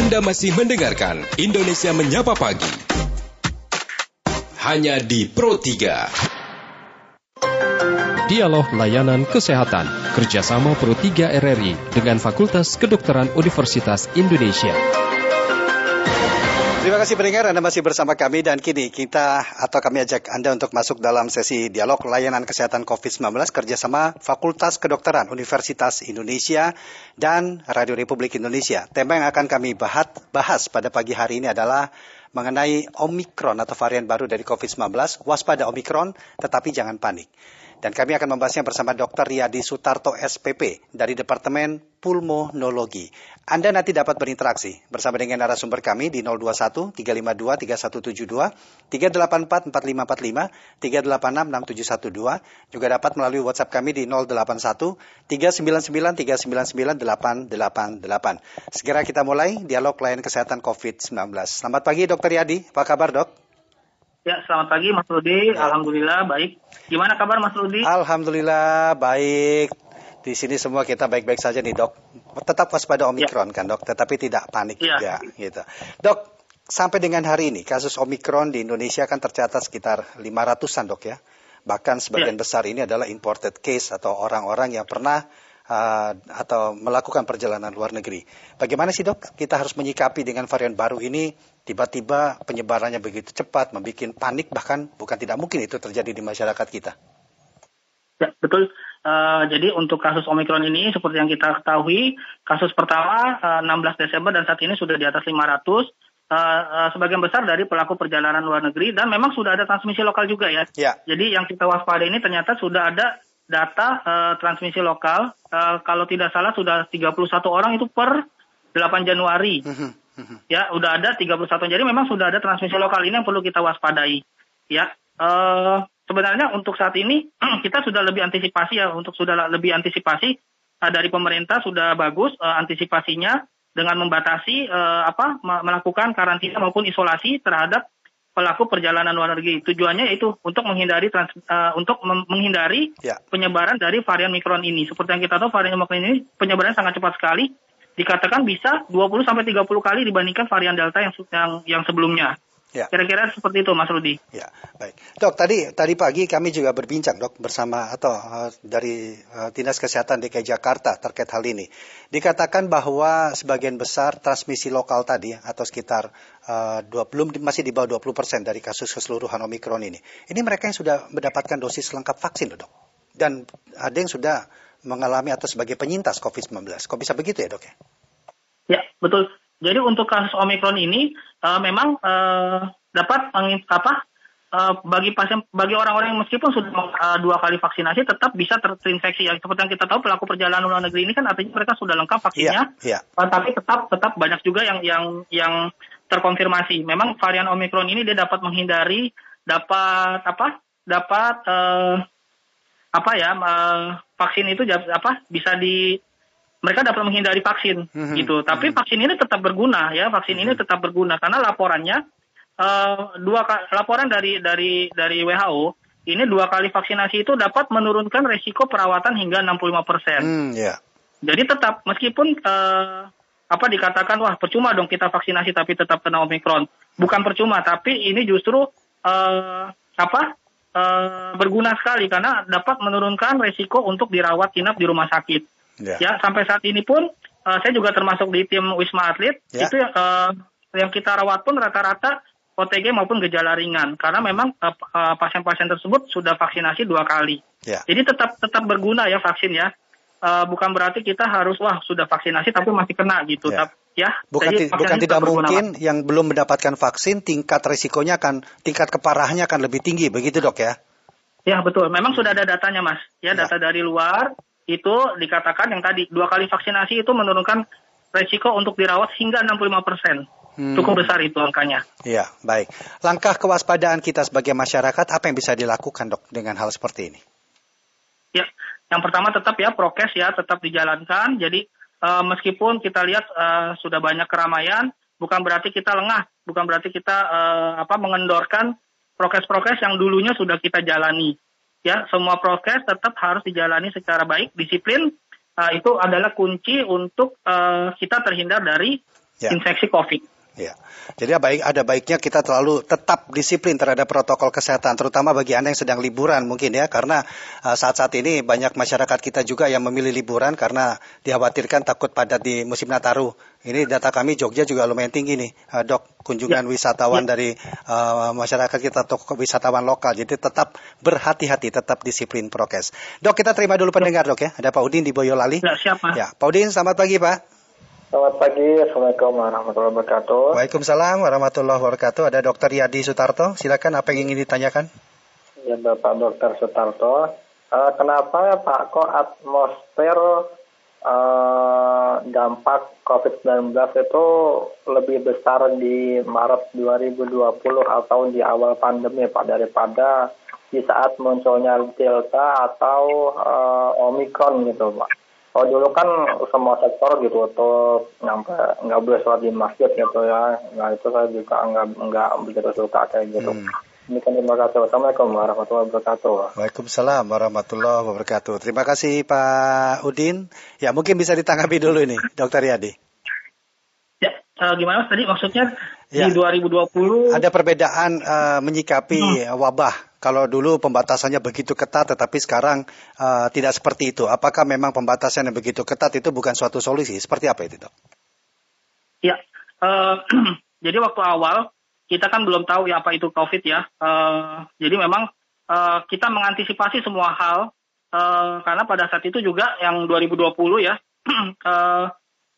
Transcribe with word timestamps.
Anda 0.00 0.24
masih 0.24 0.56
mendengarkan 0.56 1.28
Indonesia 1.36 1.92
Menyapa 1.92 2.32
Pagi. 2.32 2.72
Hanya 4.64 4.96
di 4.96 5.28
Pro 5.28 5.60
3. 5.60 8.32
Dialog 8.32 8.64
Layanan 8.72 9.28
Kesehatan 9.28 9.84
kerjasama 10.16 10.72
Pro 10.80 10.96
3 10.96 11.36
RRI 11.44 11.76
dengan 11.92 12.16
Fakultas 12.16 12.80
Kedokteran 12.80 13.28
Universitas 13.36 14.08
Indonesia. 14.16 14.72
Terima 16.80 16.96
kasih 16.96 17.12
pendengar 17.12 17.44
Anda 17.44 17.60
masih 17.60 17.84
bersama 17.84 18.16
kami 18.16 18.40
dan 18.40 18.56
kini 18.56 18.88
kita 18.88 19.44
atau 19.44 19.84
kami 19.84 20.00
ajak 20.00 20.32
Anda 20.32 20.56
untuk 20.56 20.72
masuk 20.72 20.96
dalam 21.04 21.28
sesi 21.28 21.68
dialog 21.68 22.00
layanan 22.08 22.48
kesehatan 22.48 22.88
COVID-19 22.88 23.36
kerjasama 23.52 24.16
Fakultas 24.16 24.80
Kedokteran 24.80 25.28
Universitas 25.28 26.00
Indonesia 26.00 26.72
dan 27.20 27.60
Radio 27.68 27.92
Republik 27.92 28.40
Indonesia. 28.40 28.88
Tema 28.96 29.20
yang 29.20 29.28
akan 29.28 29.44
kami 29.44 29.76
bahas, 29.76 30.08
bahas 30.32 30.72
pada 30.72 30.88
pagi 30.88 31.12
hari 31.12 31.44
ini 31.44 31.52
adalah 31.52 31.92
mengenai 32.32 32.88
Omikron 32.96 33.60
atau 33.60 33.76
varian 33.76 34.08
baru 34.08 34.24
dari 34.24 34.40
COVID-19. 34.40 34.88
Waspada 35.28 35.68
Omikron, 35.68 36.16
tetapi 36.40 36.72
jangan 36.72 36.96
panik. 36.96 37.28
Dan 37.80 37.96
kami 37.96 38.12
akan 38.12 38.36
membahasnya 38.36 38.60
bersama 38.60 38.92
Dr. 38.92 39.24
Riyadi 39.24 39.64
Sutarto 39.64 40.12
SPP 40.12 40.84
dari 40.92 41.16
Departemen 41.16 41.80
Pulmonologi. 41.96 43.08
Anda 43.48 43.72
nanti 43.72 43.96
dapat 43.96 44.20
berinteraksi 44.20 44.84
bersama 44.92 45.16
dengan 45.16 45.40
narasumber 45.40 45.80
kami 45.80 46.12
di 46.12 46.20
021 46.20 46.92
352 46.92 47.56
3172, 47.56 48.52
384 48.92 49.72
4545, 49.72 50.52
386 50.76 52.44
6712, 52.68 52.76
juga 52.76 52.86
dapat 52.92 53.12
melalui 53.16 53.40
WhatsApp 53.40 53.72
kami 53.72 53.96
di 53.96 54.04
081 54.04 55.00
399 55.24 56.20
399 56.20 57.00
888. 57.00 58.76
Segera 58.76 59.00
kita 59.08 59.24
mulai 59.24 59.56
dialog 59.64 59.96
layan 60.04 60.20
kesehatan 60.20 60.60
COVID-19. 60.60 61.16
Selamat 61.48 61.80
pagi 61.80 62.04
Dr. 62.04 62.28
Riyadi, 62.28 62.68
apa 62.76 62.84
kabar 62.84 63.08
dok? 63.08 63.49
Ya, 64.20 64.36
selamat 64.44 64.68
pagi 64.68 64.92
Mas 64.92 65.08
Rudi. 65.08 65.56
Ya. 65.56 65.64
Alhamdulillah 65.64 66.28
baik. 66.28 66.60
Gimana 66.92 67.16
kabar 67.16 67.40
Mas 67.40 67.56
Rudi? 67.56 67.80
Alhamdulillah 67.80 68.92
baik. 69.00 69.72
Di 70.20 70.36
sini 70.36 70.60
semua 70.60 70.84
kita 70.84 71.08
baik-baik 71.08 71.40
saja 71.40 71.64
nih 71.64 71.72
dok. 71.72 71.96
Tetap 72.44 72.68
waspada 72.68 73.08
Omikron 73.08 73.48
ya. 73.48 73.54
kan 73.56 73.64
dok, 73.64 73.80
tetapi 73.80 74.20
tidak 74.20 74.52
panik 74.52 74.76
ya. 74.76 75.00
juga 75.00 75.14
gitu. 75.40 75.64
Dok, 76.04 76.18
sampai 76.68 77.00
dengan 77.00 77.24
hari 77.24 77.48
ini 77.48 77.64
kasus 77.64 77.96
Omikron 77.96 78.52
di 78.52 78.60
Indonesia 78.60 79.08
kan 79.08 79.24
tercatat 79.24 79.64
sekitar 79.64 80.04
500-an 80.20 80.84
dok 80.84 81.02
ya. 81.08 81.16
Bahkan 81.64 82.04
sebagian 82.04 82.36
ya. 82.36 82.40
besar 82.44 82.68
ini 82.68 82.84
adalah 82.84 83.08
imported 83.08 83.56
case 83.64 83.96
atau 83.96 84.20
orang-orang 84.20 84.76
yang 84.76 84.84
pernah 84.84 85.24
uh, 85.70 86.10
atau 86.34 86.74
melakukan 86.74 87.22
perjalanan 87.22 87.70
luar 87.70 87.94
negeri. 87.94 88.26
Bagaimana 88.58 88.90
sih 88.90 89.06
dok 89.06 89.38
kita 89.38 89.56
harus 89.56 89.78
menyikapi 89.78 90.26
dengan 90.26 90.50
varian 90.50 90.74
baru 90.74 90.98
ini 90.98 91.30
tiba-tiba 91.62 92.42
penyebarannya 92.42 92.98
begitu 92.98 93.30
cepat, 93.30 93.70
membuat 93.70 94.18
panik 94.18 94.50
bahkan 94.50 94.90
bukan 94.98 95.16
tidak 95.16 95.38
mungkin 95.38 95.62
itu 95.62 95.78
terjadi 95.78 96.10
di 96.10 96.22
masyarakat 96.26 96.66
kita. 96.66 96.92
Ya, 98.20 98.28
betul. 98.42 98.68
Uh, 99.00 99.48
jadi 99.48 99.72
untuk 99.72 99.96
kasus 99.96 100.28
Omikron 100.28 100.60
ini 100.68 100.92
seperti 100.92 101.16
yang 101.16 101.30
kita 101.30 101.64
ketahui, 101.64 102.20
kasus 102.44 102.68
pertama 102.76 103.40
uh, 103.40 103.64
16 103.64 103.96
Desember 103.96 104.28
dan 104.28 104.44
saat 104.44 104.60
ini 104.60 104.76
sudah 104.76 105.00
di 105.00 105.08
atas 105.08 105.24
500. 105.24 105.88
Uh, 106.30 106.36
uh, 106.36 106.88
sebagian 106.94 107.18
besar 107.18 107.42
dari 107.42 107.66
pelaku 107.66 107.98
perjalanan 107.98 108.38
luar 108.46 108.62
negeri 108.62 108.94
dan 108.94 109.10
memang 109.10 109.34
sudah 109.34 109.58
ada 109.58 109.66
transmisi 109.66 109.98
lokal 110.06 110.30
juga 110.30 110.46
ya. 110.46 110.62
ya. 110.78 110.94
Jadi 111.02 111.34
yang 111.34 111.42
kita 111.42 111.66
waspada 111.66 112.06
ini 112.06 112.22
ternyata 112.22 112.54
sudah 112.54 112.94
ada 112.94 113.18
data 113.50 113.88
uh, 114.06 114.32
transmisi 114.38 114.78
lokal. 114.78 115.34
Uh, 115.50 115.82
kalau 115.82 116.06
tidak 116.06 116.30
salah 116.30 116.54
sudah 116.54 116.86
31 116.86 117.18
orang 117.50 117.74
itu 117.74 117.90
per 117.90 118.22
8 118.70 119.02
Januari. 119.02 119.66
Mhm. 119.66 119.90
Ya, 120.46 120.70
udah 120.70 121.00
ada 121.00 121.16
31. 121.16 121.66
Jadi 121.66 121.82
memang 121.82 122.06
sudah 122.06 122.30
ada 122.30 122.38
transmisi 122.38 122.76
lokal 122.78 123.02
ini 123.02 123.18
yang 123.18 123.26
perlu 123.26 123.42
kita 123.42 123.58
waspadai. 123.58 124.22
Ya, 124.70 124.92
uh, 125.18 125.82
sebenarnya 126.06 126.54
untuk 126.54 126.78
saat 126.78 126.94
ini 126.94 127.26
kita 127.64 127.82
sudah 127.82 128.06
lebih 128.06 128.22
antisipasi 128.22 128.78
ya, 128.78 128.94
untuk 128.94 129.16
sudah 129.18 129.50
lebih 129.50 129.74
antisipasi 129.74 130.38
uh, 130.84 130.90
dari 130.92 131.10
pemerintah 131.10 131.58
sudah 131.64 131.98
bagus 131.98 132.36
uh, 132.38 132.54
antisipasinya 132.60 133.42
dengan 133.70 134.02
membatasi 134.02 134.66
uh, 134.66 135.06
apa 135.06 135.38
melakukan 135.46 136.10
karantina 136.10 136.58
maupun 136.58 136.82
isolasi 136.90 137.38
terhadap 137.38 137.86
pelaku 138.40 138.72
perjalanan 138.72 139.12
luar 139.12 139.36
negeri. 139.36 139.60
Tujuannya 139.60 140.16
itu 140.16 140.32
untuk 140.40 140.64
menghindari 140.64 141.12
trans, 141.12 141.28
uh, 141.44 141.76
untuk 141.76 142.00
menghindari 142.04 142.96
ya. 143.04 143.20
penyebaran 143.28 143.76
dari 143.76 144.00
varian 144.00 144.32
Omicron 144.32 144.64
ini. 144.64 144.88
Seperti 144.88 145.12
yang 145.12 145.22
kita 145.28 145.36
tahu 145.36 145.52
varian 145.52 145.76
Omicron 145.76 146.00
ini 146.00 146.24
penyebarannya 146.40 146.72
sangat 146.72 146.96
cepat 146.96 147.20
sekali 147.20 147.52
dikatakan 148.00 148.48
bisa 148.48 148.88
20 148.88 149.28
sampai 149.28 149.44
30 149.44 149.60
kali 149.68 150.00
dibandingkan 150.08 150.48
varian 150.48 150.72
Delta 150.72 151.04
yang 151.04 151.12
yang, 151.28 151.50
yang 151.68 151.82
sebelumnya. 151.84 152.40
Ya. 152.70 152.86
Kira-kira 152.86 153.26
seperti 153.34 153.66
itu 153.66 153.74
Mas 153.74 153.90
Rudi. 153.90 154.14
Ya, 154.30 154.46
baik. 154.78 154.94
Dok, 155.18 155.34
tadi 155.34 155.74
tadi 155.74 155.98
pagi 155.98 156.30
kami 156.30 156.54
juga 156.54 156.70
berbincang 156.70 157.18
Dok 157.18 157.42
bersama 157.42 157.90
atau 157.90 158.14
uh, 158.14 158.50
dari 158.62 159.10
uh, 159.34 159.50
Dinas 159.50 159.82
Kesehatan 159.82 160.22
DKI 160.22 160.46
Jakarta 160.46 160.94
terkait 161.02 161.26
hal 161.34 161.42
ini. 161.42 161.66
Dikatakan 162.14 162.70
bahwa 162.70 163.34
sebagian 163.34 163.74
besar 163.74 164.22
transmisi 164.22 164.70
lokal 164.70 165.02
tadi 165.02 165.34
atau 165.34 165.66
sekitar 165.66 166.14
uh, 166.46 166.86
dua, 166.86 167.10
belum 167.10 167.42
masih 167.42 167.66
di 167.66 167.74
bawah 167.74 167.98
20 167.98 168.14
persen 168.14 168.40
dari 168.46 168.62
kasus 168.62 168.94
keseluruhan 168.94 169.42
Omikron 169.42 169.82
ini. 169.82 169.98
Ini 170.30 170.40
mereka 170.46 170.70
yang 170.70 170.76
sudah 170.78 171.10
mendapatkan 171.10 171.58
dosis 171.58 171.90
lengkap 171.90 172.22
vaksin 172.22 172.54
Dok. 172.54 172.70
Dan 173.10 173.42
ada 173.74 173.96
yang 173.98 174.06
sudah 174.06 174.46
mengalami 174.86 175.34
atau 175.34 175.50
sebagai 175.50 175.76
penyintas 175.76 176.22
COVID-19. 176.22 176.64
Kok 176.86 177.00
bisa 177.00 177.12
begitu 177.12 177.44
ya 177.44 177.52
dok 177.52 177.64
ya? 177.64 177.74
Ya, 178.70 178.80
betul. 179.02 179.28
Jadi 179.60 179.78
untuk 179.78 180.08
kasus 180.08 180.32
Omikron 180.32 180.80
ini 180.80 181.12
uh, 181.44 181.60
memang 181.60 182.00
uh, 182.00 182.72
dapat 182.96 183.28
apa 183.68 183.92
uh, 184.50 184.72
bagi 184.82 185.12
pasien 185.14 185.44
bagi 185.52 185.76
orang-orang 185.76 186.16
yang 186.16 186.20
meskipun 186.24 186.50
sudah 186.50 186.72
uh, 186.72 187.18
dua 187.22 187.38
kali 187.38 187.60
vaksinasi 187.60 188.08
tetap 188.08 188.32
bisa 188.32 188.58
terinfeksi. 188.58 189.28
Ya 189.28 189.36
seperti 189.38 189.60
yang 189.60 189.72
kita 189.72 189.86
tahu 189.86 190.00
pelaku 190.00 190.24
perjalanan 190.26 190.66
luar 190.66 190.82
negeri 190.82 191.06
ini 191.06 191.12
kan 191.12 191.28
artinya 191.28 191.60
mereka 191.60 191.76
sudah 191.78 191.94
lengkap 191.94 192.20
vaksinnya. 192.24 192.74
Yeah, 192.82 192.98
yeah. 192.98 193.00
Uh, 193.14 193.28
tapi 193.28 193.54
tetap 193.54 193.92
tetap 193.92 194.16
banyak 194.16 194.40
juga 194.42 194.64
yang 194.64 194.80
yang 194.80 195.04
yang 195.30 195.54
terkonfirmasi. 196.10 196.82
Memang 196.82 197.20
varian 197.20 197.46
omikron 197.52 197.86
ini 197.92 198.02
dia 198.02 198.18
dapat 198.18 198.42
menghindari 198.42 199.14
dapat 199.46 200.24
apa 200.26 200.60
dapat 200.84 201.34
uh, 201.46 201.96
apa 202.90 203.10
ya 203.14 203.30
uh, 203.38 203.86
vaksin 204.18 204.50
itu 204.50 204.66
apa 204.90 205.22
bisa 205.30 205.54
di 205.54 205.94
mereka 206.60 206.84
dapat 206.84 207.02
menghindari 207.08 207.40
vaksin 207.40 207.88
mm-hmm. 207.88 208.16
gitu. 208.20 208.44
Tapi 208.44 208.68
mm-hmm. 208.68 208.78
vaksin 208.78 209.00
ini 209.00 209.14
tetap 209.16 209.40
berguna 209.40 209.92
ya, 209.96 210.12
vaksin 210.12 210.36
mm-hmm. 210.36 210.52
ini 210.56 210.60
tetap 210.60 210.78
berguna 210.80 211.16
karena 211.16 211.40
laporannya 211.40 211.96
uh, 212.60 213.16
dua 213.16 213.40
laporan 213.72 214.06
dari 214.12 214.38
dari 214.38 214.92
dari 214.92 215.24
WHO 215.24 215.80
ini 216.08 216.24
dua 216.24 216.48
kali 216.48 216.72
vaksinasi 216.72 217.24
itu 217.24 217.32
dapat 217.36 217.68
menurunkan 217.68 218.24
resiko 218.24 218.64
perawatan 218.64 219.20
hingga 219.20 219.44
65 219.44 219.88
persen. 219.88 220.20
Mm, 220.24 220.50
yeah. 220.56 220.76
Jadi 221.20 221.42
tetap 221.44 221.84
meskipun 221.84 222.40
uh, 222.40 223.04
apa 223.50 223.66
dikatakan 223.68 224.16
wah 224.24 224.34
percuma 224.40 224.72
dong 224.72 224.88
kita 224.88 225.12
vaksinasi 225.12 225.52
tapi 225.52 225.76
tetap 225.76 226.00
kena 226.00 226.24
omikron. 226.24 226.64
Bukan 226.96 227.20
percuma, 227.20 227.60
tapi 227.60 228.08
ini 228.08 228.24
justru 228.24 228.64
uh, 229.04 229.64
apa 229.96 230.22
uh, 230.72 231.32
berguna 231.36 231.76
sekali 231.76 232.08
karena 232.08 232.48
dapat 232.48 232.80
menurunkan 232.80 233.36
resiko 233.40 233.84
untuk 233.84 234.08
dirawat 234.08 234.56
inap 234.56 234.80
di 234.80 234.88
rumah 234.88 235.08
sakit. 235.12 235.59
Yeah. 235.80 235.98
Ya 235.98 236.10
sampai 236.20 236.44
saat 236.44 236.62
ini 236.62 236.84
pun 236.84 237.08
uh, 237.44 237.58
saya 237.64 237.72
juga 237.72 237.90
termasuk 237.96 238.28
di 238.30 238.46
tim 238.46 238.64
Wisma 238.76 239.10
Atlet 239.10 239.40
yeah. 239.50 239.66
itu 239.66 239.76
uh, 239.80 240.30
yang 240.76 240.92
kita 240.92 241.18
rawat 241.18 241.42
pun 241.42 241.58
rata-rata 241.58 242.22
OTG 242.54 242.92
maupun 242.92 243.24
gejala 243.24 243.56
ringan 243.56 243.96
karena 243.96 244.20
memang 244.20 244.52
pasien-pasien 244.92 245.66
uh, 245.66 245.70
uh, 245.72 245.74
tersebut 245.80 246.12
sudah 246.12 246.36
vaksinasi 246.36 246.84
dua 246.84 247.08
kali. 247.08 247.40
Yeah. 247.64 247.82
Jadi 247.88 248.12
tetap 248.12 248.36
tetap 248.36 248.68
berguna 248.68 249.08
ya 249.08 249.18
vaksin 249.18 249.56
ya. 249.56 249.72
Uh, 250.20 250.44
bukan 250.44 250.76
berarti 250.76 251.00
kita 251.00 251.24
harus 251.24 251.56
wah 251.64 251.80
sudah 251.80 252.04
vaksinasi 252.04 252.52
tapi 252.52 252.68
masih 252.68 252.92
kena 252.92 253.24
gitu. 253.24 253.48
Yeah 253.48 253.72
ya. 254.00 254.10
Bukan, 254.30 254.50
Jadi, 254.50 254.64
bukan 254.72 254.96
tidak 254.98 255.20
mungkin 255.22 255.64
yang 255.78 256.06
belum 256.06 256.34
mendapatkan 256.34 256.74
vaksin 256.78 257.20
tingkat 257.20 257.60
risikonya 257.66 258.16
akan 258.16 258.46
tingkat 258.62 258.88
keparahannya 258.88 259.44
akan 259.46 259.60
lebih 259.66 259.82
tinggi 259.82 260.08
begitu 260.08 260.40
dok 260.40 260.56
ya? 260.60 260.72
Ya 261.44 261.64
betul. 261.64 261.88
Memang 261.88 262.12
sudah 262.12 262.36
ada 262.36 262.44
datanya 262.44 262.84
mas. 262.84 263.00
Ya, 263.24 263.32
ya. 263.32 263.44
data 263.44 263.56
dari 263.56 263.80
luar 263.80 264.36
itu 264.70 264.94
dikatakan 265.18 265.72
yang 265.74 265.82
tadi 265.82 266.06
dua 266.10 266.30
kali 266.30 266.46
vaksinasi 266.46 267.02
itu 267.02 267.12
menurunkan 267.12 267.66
risiko 268.14 268.54
untuk 268.54 268.74
dirawat 268.74 269.14
hingga 269.18 269.42
65 269.46 269.86
persen. 269.86 270.16
Hmm. 270.58 270.74
Cukup 270.74 270.98
besar 271.06 271.22
itu 271.22 271.38
angkanya. 271.38 271.86
Iya, 272.02 272.26
baik. 272.42 272.68
Langkah 273.06 273.38
kewaspadaan 273.38 274.02
kita 274.02 274.26
sebagai 274.26 274.50
masyarakat 274.52 275.06
apa 275.06 275.24
yang 275.30 275.36
bisa 275.38 275.54
dilakukan 275.54 276.10
dok 276.10 276.26
dengan 276.28 276.58
hal 276.58 276.74
seperti 276.74 277.14
ini? 277.14 277.20
Ya, 278.34 278.44
yang 278.90 279.00
pertama 279.00 279.30
tetap 279.30 279.54
ya 279.56 279.70
prokes 279.70 280.10
ya 280.18 280.34
tetap 280.34 280.58
dijalankan. 280.58 281.38
Jadi 281.38 281.64
uh, 282.02 282.26
meskipun 282.26 282.82
kita 282.82 283.06
lihat 283.06 283.30
uh, 283.30 283.78
sudah 283.78 284.02
banyak 284.02 284.26
keramaian, 284.26 284.90
bukan 285.22 285.40
berarti 285.46 285.70
kita 285.70 285.94
lengah, 285.94 286.26
bukan 286.42 286.66
berarti 286.66 286.90
kita 286.90 287.16
uh, 287.30 287.72
apa 287.86 287.94
mengendorkan 287.96 288.74
prokes-prokes 289.14 289.78
yang 289.84 290.00
dulunya 290.00 290.34
sudah 290.34 290.58
kita 290.58 290.82
jalani. 290.82 291.38
Ya, 291.80 292.04
semua 292.12 292.36
prokes 292.36 292.84
tetap 292.84 293.16
harus 293.16 293.40
dijalani 293.40 293.88
secara 293.88 294.28
baik, 294.28 294.52
disiplin 294.52 295.08
uh, 295.56 295.70
itu 295.72 295.96
adalah 295.96 296.36
kunci 296.36 296.84
untuk 296.84 297.40
uh, 297.48 297.96
kita 297.96 298.20
terhindar 298.24 298.60
dari 298.60 299.00
Ya. 299.40 299.56
infeksi 299.56 299.88
COVID. 299.88 300.20
Ya. 300.60 300.76
Jadi 301.16 301.32
baik 301.40 301.60
ada 301.64 301.82
baiknya 301.82 302.20
kita 302.20 302.44
terlalu 302.44 302.84
tetap 302.84 303.32
disiplin 303.32 303.80
terhadap 303.80 304.04
protokol 304.04 304.52
kesehatan, 304.52 304.94
terutama 304.94 305.32
bagi 305.32 305.56
anda 305.56 305.72
yang 305.72 305.80
sedang 305.80 305.98
liburan 306.04 306.44
mungkin 306.44 306.76
ya, 306.76 306.86
karena 306.86 307.24
uh, 307.64 307.72
saat-saat 307.72 308.12
ini 308.20 308.44
banyak 308.44 308.76
masyarakat 308.76 309.18
kita 309.18 309.40
juga 309.42 309.66
yang 309.72 309.80
memilih 309.80 310.12
liburan 310.12 310.54
karena 310.54 311.00
dikhawatirkan 311.24 311.82
takut 311.82 312.12
padat 312.12 312.44
di 312.44 312.68
musim 312.68 312.92
Nataru. 312.92 313.32
Ini 313.60 313.84
data 313.84 314.08
kami 314.08 314.40
Jogja 314.40 314.64
juga 314.64 314.88
lumayan 314.88 315.12
tinggi 315.12 315.36
nih, 315.36 315.50
uh, 315.76 315.84
dok, 315.84 316.24
kunjungan 316.24 316.64
wisatawan 316.68 317.28
dari 317.28 317.52
uh, 317.88 318.32
masyarakat 318.32 318.78
kita 318.80 319.04
atau 319.04 319.20
wisatawan 319.36 319.84
lokal. 319.84 320.16
Jadi 320.16 320.36
tetap 320.40 320.76
berhati-hati, 321.04 321.68
tetap 321.68 322.00
disiplin 322.00 322.48
prokes. 322.48 322.92
Dok, 323.20 323.36
kita 323.36 323.52
terima 323.52 323.76
dulu 323.76 323.92
pendengar 323.92 324.24
dok 324.24 324.40
ya. 324.40 324.50
Ada 324.56 324.72
Pak 324.72 324.80
Udin 324.80 325.04
di 325.04 325.12
Boyolali. 325.12 325.60
Ya, 325.60 325.76
siapa? 325.76 326.16
Ya, 326.16 326.32
Pak 326.32 326.46
Udin, 326.48 326.72
selamat 326.72 326.96
pagi 326.96 327.20
Pak. 327.20 327.59
Selamat 328.10 328.42
pagi, 328.42 328.66
Assalamualaikum 328.74 329.38
warahmatullahi 329.38 329.94
wabarakatuh. 329.94 330.58
Waalaikumsalam 330.58 331.22
warahmatullahi 331.22 331.78
wabarakatuh. 331.78 332.26
Ada 332.26 332.42
Dr. 332.42 332.74
Yadi 332.74 333.06
Sutarto. 333.06 333.54
Silakan 333.54 334.02
apa 334.02 334.10
yang 334.10 334.26
ingin 334.26 334.42
ditanyakan? 334.42 334.90
Ya 335.62 335.78
Bapak 335.78 336.18
Dokter 336.18 336.58
Sutarto, 336.58 337.30
uh, 337.70 337.90
kenapa 337.94 338.58
Pak 338.66 338.90
kok 338.90 339.06
atmosfer 339.14 340.18
uh, 341.06 342.18
dampak 342.26 342.98
COVID-19 343.06 343.78
itu 343.78 344.26
lebih 344.90 345.30
besar 345.30 345.70
di 345.78 346.18
Maret 346.26 346.74
2020 346.74 347.30
atau 347.86 348.26
di 348.26 348.42
awal 348.42 348.74
pandemi 348.74 349.30
Pak 349.30 349.46
daripada 349.46 350.34
di 350.66 350.82
saat 350.82 351.14
munculnya 351.22 351.78
Delta 351.94 352.74
atau 352.74 353.30
uh, 353.38 354.02
Omicron 354.10 354.66
gitu 354.66 354.98
Pak? 354.98 355.19
Oh 355.50 355.66
dulu 355.66 355.90
kan 355.90 356.06
semua 356.46 356.78
sektor 356.78 357.18
gitu 357.26 357.42
tuh 357.58 358.06
nyampe 358.22 358.54
nggak 358.86 359.00
boleh 359.02 359.18
sholat 359.26 359.42
di 359.42 359.50
masjid 359.50 359.90
gitu 359.90 360.20
ya. 360.22 360.54
Nah 360.78 360.94
itu 360.94 361.10
saya 361.10 361.26
juga 361.26 361.66
nggak 361.66 361.86
nggak 362.06 362.30
begitu 362.46 362.70
suka 362.70 363.10
kayak 363.10 363.34
gitu. 363.34 363.50
Hmm. 363.50 363.66
Ini 364.10 364.18
kan 364.22 364.34
terima 364.34 364.54
kasih. 364.58 364.90
Assalamualaikum 364.90 365.30
warahmatullahi 365.30 365.86
wabarakatuh. 365.90 366.58
Waalaikumsalam 366.58 367.24
warahmatullahi 367.30 368.02
wabarakatuh. 368.06 368.62
Terima 368.62 368.82
kasih 368.82 369.22
Pak 369.26 370.06
Udin. 370.06 370.50
Ya 370.82 370.94
mungkin 370.94 371.18
bisa 371.18 371.34
ditanggapi 371.34 371.78
dulu 371.78 371.98
ini, 372.02 372.18
Dokter 372.34 372.62
Yadi. 372.66 372.90
Ya, 374.18 374.34
uh, 374.58 374.74
gimana 374.74 375.06
Mas 375.06 375.10
tadi 375.10 375.26
maksudnya 375.26 375.74
Ya. 376.10 376.26
di 376.26 376.34
2020 376.34 377.38
Ada 377.38 377.54
perbedaan 377.54 378.18
uh, 378.18 378.58
menyikapi 378.66 379.46
wabah. 379.54 380.09
Kalau 380.20 380.44
dulu 380.44 380.76
pembatasannya 380.76 381.40
begitu 381.40 381.72
ketat, 381.72 382.12
tetapi 382.12 382.36
sekarang 382.44 382.84
uh, 383.16 383.48
tidak 383.48 383.72
seperti 383.72 384.12
itu. 384.12 384.28
Apakah 384.28 384.68
memang 384.68 384.92
pembatasan 384.92 385.48
yang 385.48 385.56
begitu 385.56 385.80
ketat 385.80 386.12
itu 386.12 386.28
bukan 386.28 386.52
suatu 386.52 386.76
solusi? 386.76 387.16
Seperti 387.16 387.48
apa 387.48 387.64
itu, 387.64 387.80
dok? 387.80 387.92
Ya, 389.24 389.40
eh, 389.80 390.16
jadi 390.84 390.96
waktu 391.00 391.20
awal 391.24 391.72
kita 392.04 392.26
kan 392.28 392.44
belum 392.44 392.68
tahu 392.68 392.92
ya 392.92 393.00
apa 393.00 393.16
itu 393.16 393.32
COVID 393.32 393.62
ya. 393.64 393.88
Eh, 393.88 394.56
jadi 394.76 394.96
memang 395.00 395.32
eh, 395.72 395.98
kita 396.04 396.28
mengantisipasi 396.28 397.00
semua 397.00 397.32
hal 397.32 397.72
eh, 398.12 398.54
karena 398.60 398.84
pada 398.84 399.08
saat 399.08 399.24
itu 399.24 399.40
juga 399.40 399.80
yang 399.80 400.04
2020 400.04 400.52
ya, 400.84 401.00
eh, 401.72 402.06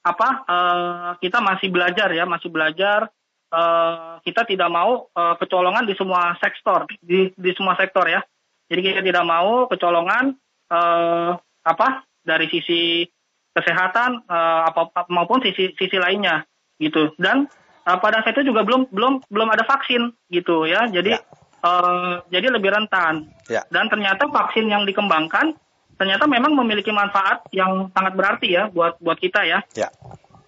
apa 0.03 0.29
eh, 0.51 1.11
kita 1.23 1.39
masih 1.39 1.71
belajar 1.71 2.11
ya, 2.11 2.27
masih 2.27 2.51
belajar. 2.51 3.11
Eh, 3.53 4.13
kita 4.25 4.49
tidak 4.49 4.73
mau 4.73 5.13
eh, 5.13 5.35
kecolongan 5.37 5.85
di 5.85 5.93
semua 5.93 6.33
sektor, 6.41 6.89
di 7.05 7.29
di 7.37 7.51
semua 7.53 7.77
sektor 7.77 8.09
ya. 8.09 8.25
Jadi 8.73 8.81
kita 8.81 9.01
tidak 9.05 9.25
mau 9.29 9.69
kecolongan 9.69 10.33
eh, 10.73 11.31
apa 11.63 11.89
dari 12.25 12.49
sisi 12.49 13.05
kesehatan 13.53 14.25
eh, 14.25 14.61
apa 14.73 15.05
maupun 15.13 15.45
sisi 15.45 15.77
sisi 15.77 16.01
lainnya 16.01 16.49
gitu 16.81 17.15
dan 17.21 17.47
uh, 17.87 17.99
pada 18.03 18.23
saat 18.23 18.35
itu 18.35 18.51
juga 18.51 18.67
belum 18.67 18.91
belum 18.91 19.23
belum 19.31 19.49
ada 19.55 19.63
vaksin 19.67 20.11
gitu 20.35 20.67
ya 20.67 20.91
jadi 20.91 21.19
Ya. 21.19 21.21
uh, 21.63 22.15
jadi 22.27 22.51
lebih 22.51 22.75
rentan 22.75 23.31
Ya. 23.47 23.63
dan 23.71 23.87
ternyata 23.87 24.27
vaksin 24.27 24.67
yang 24.67 24.83
dikembangkan 24.83 25.55
ternyata 25.95 26.27
memang 26.27 26.59
memiliki 26.59 26.91
manfaat 26.91 27.47
yang 27.55 27.87
sangat 27.95 28.19
berarti 28.19 28.49
ya 28.51 28.67
buat 28.67 28.99
buat 28.99 29.19
kita 29.23 29.47
ya 29.47 29.63
Ya. 29.79 29.89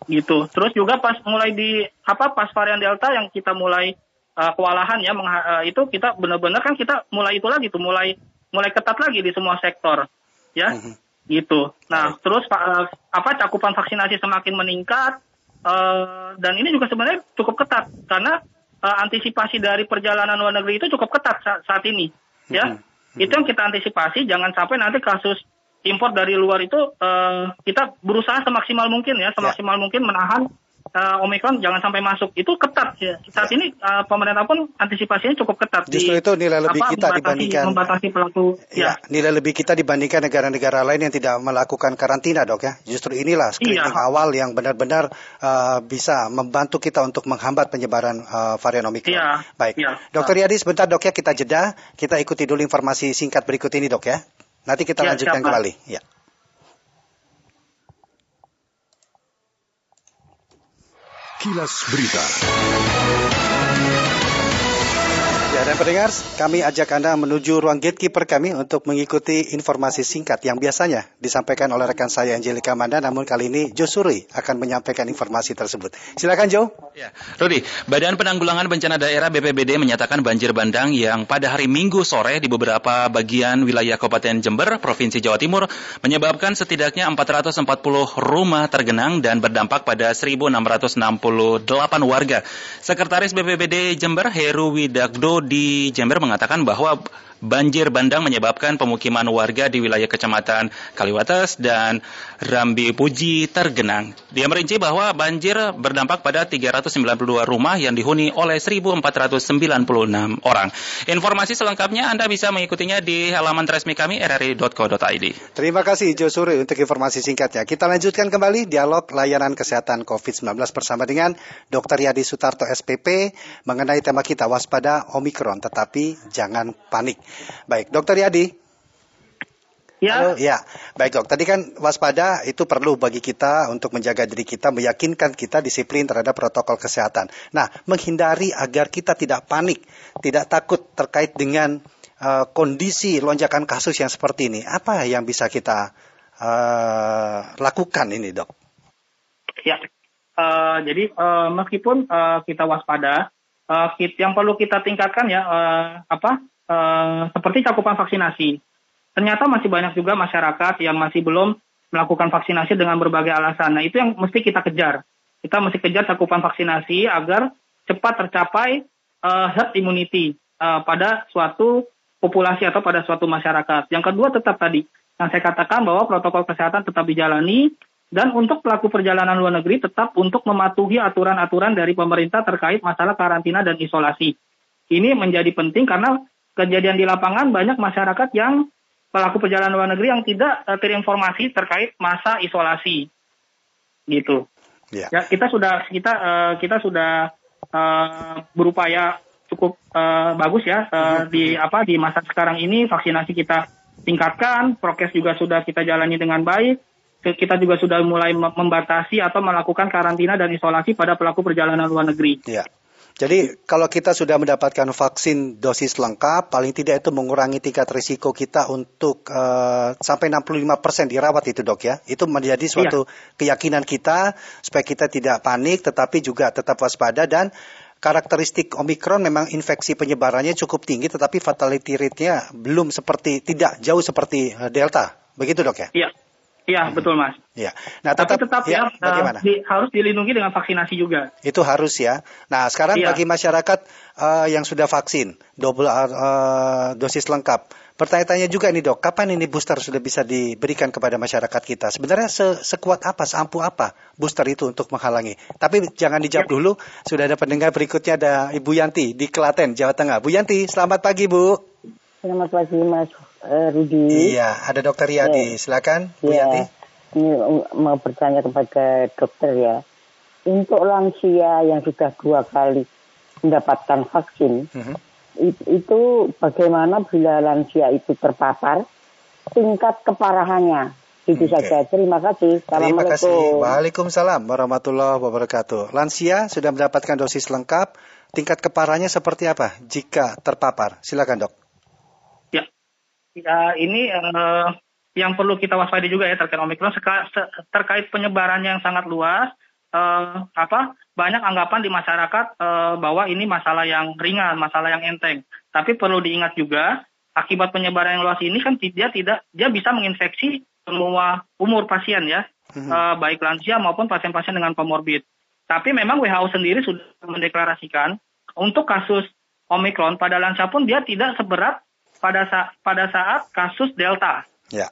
Gitu 0.09 0.47
terus 0.53 0.73
juga 0.77 1.01
pas 1.01 1.17
mulai 1.25 1.53
di 1.57 1.85
apa 2.05 2.33
pas 2.37 2.49
varian 2.53 2.81
delta 2.81 3.09
yang 3.13 3.31
kita 3.33 3.57
mulai 3.57 3.97
uh, 4.37 4.53
kewalahan 4.53 5.01
ya 5.01 5.17
uh, 5.17 5.63
itu 5.65 5.81
kita 5.89 6.15
benar-benar 6.21 6.61
kan 6.61 6.77
kita 6.77 7.09
mulai 7.09 7.39
itu 7.41 7.47
lagi 7.49 7.73
tuh 7.73 7.81
mulai 7.81 8.15
mulai 8.53 8.71
ketat 8.71 8.95
lagi 9.01 9.21
di 9.25 9.31
semua 9.35 9.59
sektor 9.59 10.07
ya 10.55 10.71
Mhm. 10.71 10.95
gitu. 11.25 11.73
Nah, 11.89 12.15
terus 12.21 12.45
uh, 12.53 12.85
apa 13.11 13.31
cakupan 13.41 13.73
vaksinasi 13.73 14.21
semakin 14.21 14.55
meningkat 14.55 15.25
uh, 15.65 16.37
dan 16.37 16.55
ini 16.61 16.69
juga 16.69 16.87
sebenarnya 16.87 17.25
cukup 17.33 17.65
ketat 17.65 17.89
karena 18.07 18.45
uh, 18.85 18.97
antisipasi 19.03 19.57
dari 19.57 19.89
perjalanan 19.89 20.37
luar 20.37 20.53
negeri 20.53 20.79
itu 20.79 20.93
cukup 20.93 21.09
ketat 21.17 21.41
sa- 21.41 21.65
saat 21.65 21.81
ini, 21.89 22.13
ya. 22.53 22.77
Itu 23.17 23.31
yang 23.31 23.47
kita 23.49 23.73
antisipasi 23.73 24.29
jangan 24.29 24.53
sampai 24.53 24.77
nanti 24.77 25.01
kasus 25.01 25.41
impor 25.85 26.17
dari 26.17 26.35
luar 26.35 26.65
itu 26.65 26.77
uh, 26.77 27.53
kita 27.63 28.01
berusaha 28.01 28.41
semaksimal 28.41 28.89
mungkin 28.89 29.21
ya, 29.21 29.31
semaksimal 29.37 29.77
mungkin 29.77 30.03
menahan 30.03 30.49
uh, 30.95 31.25
Omicron 31.27 31.59
jangan 31.59 31.83
sampai 31.83 32.01
masuk. 32.01 32.31
Itu 32.39 32.55
ketat 32.57 32.97
ya. 33.03 33.19
Saat 33.29 33.51
ini 33.53 33.75
uh, 33.83 34.07
pemerintah 34.07 34.47
pun 34.47 34.71
antisipasinya 34.79 35.35
cukup 35.43 35.67
ketat 35.67 35.91
Justru 35.91 36.15
itu 36.15 36.33
nilai 36.39 36.63
lebih 36.63 36.81
apa, 36.81 36.93
kita 36.95 37.07
membatasi- 37.11 37.19
dibandingkan 37.19 37.65
membatasi 37.69 38.07
pelaku 38.15 38.45
Ya, 38.75 38.97
nilai 39.11 39.33
lebih 39.35 39.53
kita 39.55 39.75
dibandingkan 39.75 40.23
negara-negara 40.25 40.87
lain 40.87 41.11
yang 41.11 41.15
tidak 41.15 41.35
melakukan 41.43 41.95
karantina, 41.99 42.47
dok 42.47 42.63
ya. 42.63 42.73
Justru 42.87 43.19
inilah 43.19 43.51
screening 43.51 43.91
Iya. 43.91 44.07
awal 44.07 44.31
yang 44.35 44.55
benar-benar 44.55 45.11
uh, 45.43 45.79
bisa 45.83 46.31
membantu 46.31 46.79
kita 46.79 47.03
untuk 47.03 47.27
menghambat 47.27 47.71
penyebaran 47.71 48.23
uh, 48.25 48.57
varian 48.63 48.87
Omicron. 48.87 49.15
Iya, 49.15 49.43
Baik, 49.59 49.75
iya. 49.79 49.99
dokter 50.15 50.47
Yadi 50.47 50.57
sebentar 50.59 50.87
dok 50.87 51.03
ya 51.03 51.13
kita 51.13 51.35
jeda, 51.35 51.75
kita 51.99 52.19
ikuti 52.23 52.47
dulu 52.47 52.63
informasi 52.63 53.11
singkat 53.13 53.43
berikut 53.45 53.71
ini 53.75 53.91
dok 53.91 54.05
ya. 54.07 54.23
Nanti 54.65 54.83
kita 54.83 55.05
Ya, 55.05 55.13
lanjutkan 55.13 55.37
siap, 55.37 55.45
Pak. 55.45 55.51
kembali. 55.53 55.73
Ya. 55.87 56.01
Kilas 61.39 61.73
Berita. 61.93 62.25
Ya, 65.55 65.63
dan 65.63 65.79
pendengar, 65.79 66.11
kami 66.35 66.67
ajak 66.67 66.99
Anda 66.99 67.15
menuju 67.15 67.63
ruang 67.63 67.79
gatekeeper 67.79 68.27
kami 68.27 68.51
untuk 68.59 68.91
mengikuti 68.91 69.55
informasi 69.55 70.03
singkat 70.03 70.43
yang 70.43 70.59
biasanya 70.59 71.07
disampaikan 71.23 71.71
oleh 71.71 71.87
rekan 71.87 72.11
saya 72.11 72.35
Angelika 72.35 72.75
Manda, 72.75 72.99
namun 72.99 73.23
kali 73.23 73.47
ini 73.47 73.71
Jo 73.71 73.87
Suri 73.87 74.27
akan 74.35 74.59
menyampaikan 74.59 75.07
informasi 75.07 75.55
tersebut. 75.55 75.95
Silakan 76.19 76.51
Jo. 76.51 76.75
Ya, 76.99 77.15
Rudi, 77.39 77.63
Badan 77.87 78.19
Penanggulangan 78.19 78.67
Bencana 78.67 78.99
Daerah 78.99 79.31
BPBD 79.31 79.79
menyatakan 79.79 80.27
banjir 80.27 80.51
bandang 80.51 80.91
yang 80.91 81.23
pada 81.23 81.55
hari 81.55 81.71
Minggu 81.71 82.03
sore 82.03 82.43
di 82.43 82.51
beberapa 82.51 83.07
bagian 83.07 83.63
wilayah 83.63 83.95
Kabupaten 83.95 84.43
Jember, 84.43 84.83
Provinsi 84.83 85.23
Jawa 85.23 85.39
Timur, 85.39 85.71
menyebabkan 86.03 86.59
setidaknya 86.59 87.07
440 87.15 87.63
rumah 88.19 88.67
tergenang 88.67 89.23
dan 89.23 89.39
berdampak 89.39 89.87
pada 89.87 90.11
1.668 90.11 90.99
warga. 92.03 92.43
Sekretaris 92.83 93.31
BPBD 93.31 93.95
Jember, 93.95 94.35
Heru 94.35 94.75
Widagdo 94.75 95.44
di 95.45 95.93
Jember 95.93 96.19
mengatakan 96.19 96.65
bahwa 96.65 97.01
banjir 97.43 97.91
bandang 97.91 98.23
menyebabkan 98.23 98.77
pemukiman 98.77 99.27
warga 99.31 99.67
di 99.67 99.81
wilayah 99.83 100.07
Kecamatan 100.07 100.71
Kaliwates 100.95 101.59
dan 101.59 102.05
Rambi 102.43 102.93
Puji 102.93 103.49
tergenang. 103.49 104.13
Dia 104.35 104.51
merinci 104.51 104.77
bahwa 104.77 105.11
banjir 105.17 105.57
berdampak 105.75 106.21
pada 106.21 106.45
392 106.45 107.47
rumah 107.47 107.79
yang 107.81 107.97
dihuni 107.97 108.31
oleh 108.35 108.59
1.496 108.61 110.45
orang. 110.45 110.69
Informasi 111.09 111.53
selengkapnya 111.57 112.11
Anda 112.11 112.29
bisa 112.29 112.53
mengikutinya 112.53 113.01
di 113.01 113.33
halaman 113.33 113.65
resmi 113.65 113.97
kami 113.97 114.21
rri.co.id. 114.21 115.25
Terima 115.55 115.81
kasih 115.87 116.13
Jo 116.13 116.29
Suri 116.29 116.59
untuk 116.61 116.77
informasi 116.77 117.25
singkatnya. 117.25 117.65
Kita 117.65 117.87
lanjutkan 117.89 118.29
kembali 118.29 118.67
dialog 118.67 119.07
layanan 119.15 119.57
kesehatan 119.57 120.03
COVID-19 120.03 120.59
bersama 120.75 121.07
dengan 121.07 121.33
Dr. 121.71 121.99
Yadi 122.03 122.27
Sutarto 122.27 122.67
SPP 122.67 123.33
mengenai 123.65 124.03
tema 124.03 124.21
kita 124.21 124.51
waspada 124.51 125.15
Omikron 125.15 125.63
tetapi 125.63 126.29
jangan 126.29 126.75
panik. 126.91 127.17
Baik, 127.71 127.91
Dr. 127.91 128.17
Yadi. 128.19 128.47
Ya. 130.05 130.21
Halo, 130.21 130.33
ya. 130.37 130.61
Baik 131.01 131.17
dok, 131.17 131.27
tadi 131.33 131.49
kan 131.49 131.65
waspada 131.81 132.45
itu 132.45 132.69
perlu 132.69 133.01
bagi 133.01 133.25
kita 133.25 133.73
untuk 133.73 133.97
menjaga 133.97 134.29
diri 134.29 134.45
kita, 134.45 134.69
meyakinkan 134.69 135.33
kita 135.33 135.65
disiplin 135.65 136.05
terhadap 136.05 136.37
protokol 136.37 136.77
kesehatan. 136.77 137.33
Nah, 137.57 137.73
menghindari 137.89 138.53
agar 138.53 138.93
kita 138.93 139.17
tidak 139.17 139.49
panik, 139.49 139.81
tidak 140.21 140.53
takut 140.53 140.93
terkait 140.93 141.33
dengan 141.33 141.81
uh, 142.21 142.45
kondisi 142.53 143.17
lonjakan 143.25 143.65
kasus 143.65 143.97
yang 143.97 144.13
seperti 144.13 144.53
ini. 144.53 144.61
Apa 144.61 145.09
yang 145.09 145.25
bisa 145.25 145.49
kita 145.49 145.97
uh, 146.37 147.57
lakukan 147.57 148.13
ini 148.13 148.29
dok? 148.37 148.53
Ya, 149.65 149.81
Eh, 150.35 150.79
jadi 150.83 151.05
eh, 151.15 151.49
meskipun 151.55 152.11
eh, 152.11 152.39
kita 152.43 152.67
waspada, 152.67 153.31
kit- 153.97 154.19
yang 154.19 154.35
perlu 154.35 154.59
kita 154.59 154.83
tingkatkan 154.83 155.31
ya 155.31 155.41
eh, 155.47 155.87
apa 156.11 156.43
eh, 156.69 157.23
seperti 157.33 157.59
cakupan 157.65 157.97
vaksinasi. 157.97 158.61
Ternyata 159.15 159.47
masih 159.47 159.71
banyak 159.71 159.95
juga 159.95 160.19
masyarakat 160.19 160.83
yang 160.83 160.99
masih 160.99 161.23
belum 161.23 161.55
melakukan 161.95 162.35
vaksinasi 162.35 162.75
dengan 162.75 162.99
berbagai 162.99 163.31
alasan. 163.31 163.79
Nah 163.79 163.83
itu 163.87 164.03
yang 164.03 164.19
mesti 164.19 164.43
kita 164.43 164.61
kejar. 164.67 165.07
kita 165.45 165.61
mesti 165.61 165.77
kejar 165.77 166.09
cakupan 166.09 166.41
vaksinasi 166.41 167.05
agar 167.05 167.53
cepat 167.85 168.17
tercapai 168.17 168.81
uh, 169.21 169.49
herd 169.53 169.77
immunity 169.77 170.33
uh, 170.57 170.81
pada 170.89 171.29
suatu 171.29 171.85
populasi 172.17 172.65
atau 172.65 172.81
pada 172.81 173.05
suatu 173.05 173.29
masyarakat. 173.29 173.93
Yang 173.93 174.05
kedua 174.09 174.33
tetap 174.33 174.57
tadi 174.57 174.89
yang 175.21 175.29
saya 175.29 175.45
katakan 175.45 175.85
bahwa 175.85 176.09
protokol 176.09 176.49
kesehatan 176.49 176.89
tetap 176.89 177.05
dijalani 177.05 177.77
dan 178.09 178.33
untuk 178.33 178.65
pelaku 178.65 178.89
perjalanan 178.89 179.37
luar 179.37 179.61
negeri 179.61 179.85
tetap 179.85 180.17
untuk 180.17 180.49
mematuhi 180.49 180.97
aturan-aturan 180.97 181.77
dari 181.77 181.93
pemerintah 181.93 182.41
terkait 182.41 182.81
masalah 182.81 183.13
karantina 183.13 183.61
dan 183.61 183.77
isolasi. 183.77 184.33
Ini 184.89 185.13
menjadi 185.13 185.53
penting 185.53 185.85
karena 185.85 186.25
kejadian 186.55 186.97
di 186.97 187.05
lapangan 187.05 187.51
banyak 187.51 187.77
masyarakat 187.77 188.31
yang 188.35 188.71
pelaku 189.15 189.47
perjalanan 189.47 189.75
luar 189.75 189.91
negeri 189.95 190.11
yang 190.11 190.23
tidak 190.27 190.67
uh, 190.67 190.79
terinformasi 190.79 191.55
terkait 191.55 191.95
masa 192.03 192.43
isolasi. 192.43 193.07
Gitu. 194.07 194.51
Yeah. 194.91 195.11
Ya, 195.11 195.21
kita 195.27 195.47
sudah 195.51 195.87
kita 195.91 196.13
uh, 196.13 196.53
kita 196.59 196.83
sudah 196.83 197.35
uh, 197.71 198.37
berupaya 198.55 199.23
cukup 199.51 199.79
uh, 199.95 200.35
bagus 200.35 200.67
ya 200.67 200.91
uh, 200.91 201.31
di 201.31 201.55
apa 201.55 201.87
di 201.87 201.95
masa 201.95 202.27
sekarang 202.27 202.59
ini 202.59 202.91
vaksinasi 202.91 203.33
kita 203.35 203.71
tingkatkan, 204.03 204.77
prokes 204.83 205.15
juga 205.15 205.39
sudah 205.39 205.63
kita 205.63 205.87
jalani 205.87 206.19
dengan 206.19 206.43
baik. 206.43 206.83
Kita 207.25 207.57
juga 207.57 207.81
sudah 207.81 208.05
mulai 208.05 208.37
membatasi 208.37 209.17
atau 209.17 209.41
melakukan 209.41 209.89
karantina 209.89 210.37
dan 210.37 210.53
isolasi 210.53 210.93
pada 210.93 211.17
pelaku 211.17 211.41
perjalanan 211.41 211.89
luar 211.89 212.05
negeri. 212.05 212.45
Ya. 212.45 212.69
Jadi 213.15 213.63
kalau 213.63 213.87
kita 213.87 214.11
sudah 214.11 214.43
mendapatkan 214.43 214.91
vaksin 214.91 215.63
dosis 215.63 216.03
lengkap, 216.03 216.51
paling 216.51 216.75
tidak 216.75 216.99
itu 216.99 217.15
mengurangi 217.15 217.63
tingkat 217.63 217.87
risiko 217.95 218.35
kita 218.35 218.67
untuk 218.75 219.23
uh, 219.31 219.95
sampai 220.03 220.35
65% 220.35 221.15
dirawat 221.15 221.47
itu 221.47 221.63
dok 221.63 221.81
ya. 221.87 222.03
Itu 222.11 222.27
menjadi 222.27 222.67
suatu 222.67 223.07
iya. 223.07 223.39
keyakinan 223.39 223.87
kita 223.87 224.35
supaya 224.67 224.83
kita 224.83 225.07
tidak 225.07 225.47
panik, 225.47 225.87
tetapi 225.87 226.27
juga 226.27 226.51
tetap 226.51 226.75
waspada 226.83 227.31
dan 227.31 227.55
karakteristik 228.03 228.75
Omikron 228.75 229.23
memang 229.23 229.47
infeksi 229.55 229.95
penyebarannya 229.95 230.53
cukup 230.59 230.85
tinggi 230.85 231.09
tetapi 231.09 231.41
fatality 231.41 231.97
rate-nya 231.97 232.53
belum 232.53 232.93
seperti 232.93 233.41
tidak 233.41 233.81
jauh 233.81 234.03
seperti 234.03 234.53
eh, 234.53 234.71
Delta. 234.75 235.15
Begitu 235.39 235.63
dok 235.63 235.79
ya? 235.79 235.89
Iya. 235.95 236.09
Iya, 236.65 236.89
hmm. 236.89 236.97
betul 236.97 237.15
Mas. 237.21 237.37
Iya. 237.53 237.77
Nah, 238.01 238.17
tetap, 238.17 238.41
Tapi 238.41 238.45
tetap 238.49 238.63
ya, 238.65 238.89
ya 238.89 238.97
bagaimana? 238.97 239.39
Uh, 239.41 239.45
di, 239.45 239.53
harus 239.69 239.89
dilindungi 239.93 240.33
dengan 240.33 240.49
vaksinasi 240.49 240.97
juga. 240.97 241.29
Itu 241.45 241.61
harus 241.61 241.93
ya. 242.01 242.25
Nah, 242.49 242.73
sekarang 242.73 243.05
ya. 243.05 243.13
bagi 243.13 243.29
masyarakat 243.29 243.79
uh, 244.17 244.49
yang 244.49 244.65
sudah 244.65 244.89
vaksin 244.89 245.37
double 245.61 245.85
uh, 245.85 246.97
dosis 246.97 247.29
lengkap, 247.29 247.69
Pertanyaan-tanya 247.95 248.51
juga 248.51 248.75
nih 248.75 248.83
dok, 248.83 248.99
kapan 248.99 249.39
ini 249.39 249.47
booster 249.47 249.79
sudah 249.79 250.03
bisa 250.03 250.27
diberikan 250.27 250.91
kepada 250.91 251.15
masyarakat 251.15 251.63
kita? 251.63 251.95
Sebenarnya 251.95 252.27
se 252.27 252.59
sekuat 252.67 253.07
apa, 253.07 253.23
seampuh 253.23 253.63
apa 253.63 253.95
booster 254.19 254.43
itu 254.51 254.67
untuk 254.67 254.91
menghalangi? 254.91 255.39
Tapi 255.63 255.95
jangan 255.95 256.19
dijawab 256.19 256.51
ya. 256.51 256.53
dulu, 256.59 256.73
sudah 257.07 257.31
ada 257.31 257.39
pendengar 257.39 257.71
berikutnya 257.71 258.19
ada 258.19 258.33
Ibu 258.51 258.75
Yanti 258.75 259.15
di 259.15 259.31
Klaten, 259.31 259.79
Jawa 259.79 259.95
Tengah. 259.95 260.19
Bu 260.19 260.35
Yanti, 260.35 260.67
selamat 260.67 261.07
pagi 261.07 261.31
Bu. 261.31 261.55
Selamat 262.19 262.51
pagi 262.51 262.83
Mas 262.83 263.15
uh, 263.45 263.69
Rudi. 263.71 264.33
Iya, 264.35 264.57
ada 264.65 264.81
Dokter 264.81 265.09
Yadi, 265.13 265.55
ya. 265.55 265.61
silakan 265.61 266.11
Bu 266.19 266.33
ya. 266.33 266.49
Yanti. 266.49 266.63
Ini 267.15 267.31
mau 267.79 267.95
bertanya 268.01 268.43
kepada 268.43 269.07
dokter 269.15 269.53
ya. 269.55 269.77
Untuk 270.45 270.83
lansia 270.83 271.63
yang 271.63 271.81
sudah 271.81 272.11
dua 272.19 272.43
kali 272.43 272.85
mendapatkan 273.41 274.03
vaksin, 274.11 274.67
mhm. 274.67 274.83
-huh 274.83 274.99
itu 275.67 276.31
bagaimana 276.39 277.03
bila 277.03 277.43
lansia 277.43 277.91
itu 277.91 278.15
terpapar, 278.15 278.87
tingkat 279.51 280.07
keparahannya. 280.07 280.95
Itu 281.25 281.49
okay. 281.49 281.65
saja. 281.65 281.89
Terima 281.89 282.21
kasih. 282.21 282.61
Terima 282.69 283.03
kasih. 283.09 283.65
Waalaikumsalam 283.65 284.45
warahmatullahi 284.45 285.17
wabarakatuh. 285.25 285.97
Lansia 285.97 286.53
sudah 286.53 286.71
mendapatkan 286.71 287.17
dosis 287.17 287.49
lengkap. 287.49 287.97
Tingkat 288.35 288.61
keparahannya 288.61 289.09
seperti 289.09 289.49
apa 289.49 289.79
jika 289.89 290.37
terpapar? 290.43 291.01
Silakan 291.01 291.49
dok. 291.49 291.64
Ya, 293.35 293.75
ini 293.75 294.15
uh, 294.15 294.71
yang 295.19 295.35
perlu 295.35 295.59
kita 295.59 295.75
waspadai 295.75 296.11
juga 296.11 296.27
ya 296.31 296.39
terkait 296.39 296.59
omikron 296.59 296.95
terkait 297.71 298.11
penyebarannya 298.11 298.79
yang 298.79 298.83
sangat 298.83 299.07
luas 299.11 299.51
uh, 299.95 300.47
apa 300.55 300.99
banyak 301.15 301.43
anggapan 301.43 301.81
di 301.83 301.91
masyarakat 301.91 302.59
uh, 302.59 302.95
bahwa 302.99 303.31
ini 303.31 303.47
masalah 303.47 303.87
yang 303.87 304.15
ringan, 304.19 304.59
masalah 304.59 304.91
yang 304.95 305.03
enteng. 305.07 305.47
Tapi 305.71 305.95
perlu 305.95 306.19
diingat 306.19 306.59
juga 306.59 307.07
akibat 307.35 307.71
penyebaran 307.75 308.19
yang 308.19 308.27
luas 308.27 308.43
ini 308.43 308.59
kan 308.63 308.79
dia 308.79 309.11
tidak 309.11 309.43
dia 309.55 309.71
bisa 309.71 309.91
menginfeksi 309.95 310.63
semua 310.87 311.43
umur 311.59 311.87
pasien 311.91 312.27
ya, 312.27 312.47
hmm. 312.75 312.91
uh, 312.91 313.15
baik 313.19 313.43
lansia 313.43 313.79
maupun 313.79 314.11
pasien-pasien 314.11 314.55
dengan 314.55 314.75
komorbid. 314.75 315.23
Tapi 315.65 315.97
memang 315.97 316.21
WHO 316.21 316.53
sendiri 316.53 316.85
sudah 316.85 317.03
mendeklarasikan 317.25 318.21
untuk 318.55 318.85
kasus 318.85 319.25
Omikron 319.65 320.21
pada 320.21 320.37
lansia 320.37 320.69
pun 320.69 320.85
dia 320.85 321.01
tidak 321.01 321.41
seberat 321.41 321.81
pada 322.19 322.47
saat 322.51 322.69
pada 322.83 323.05
saat 323.11 323.51
kasus 323.51 323.95
Delta. 323.95 324.45
Ya. 324.71 324.91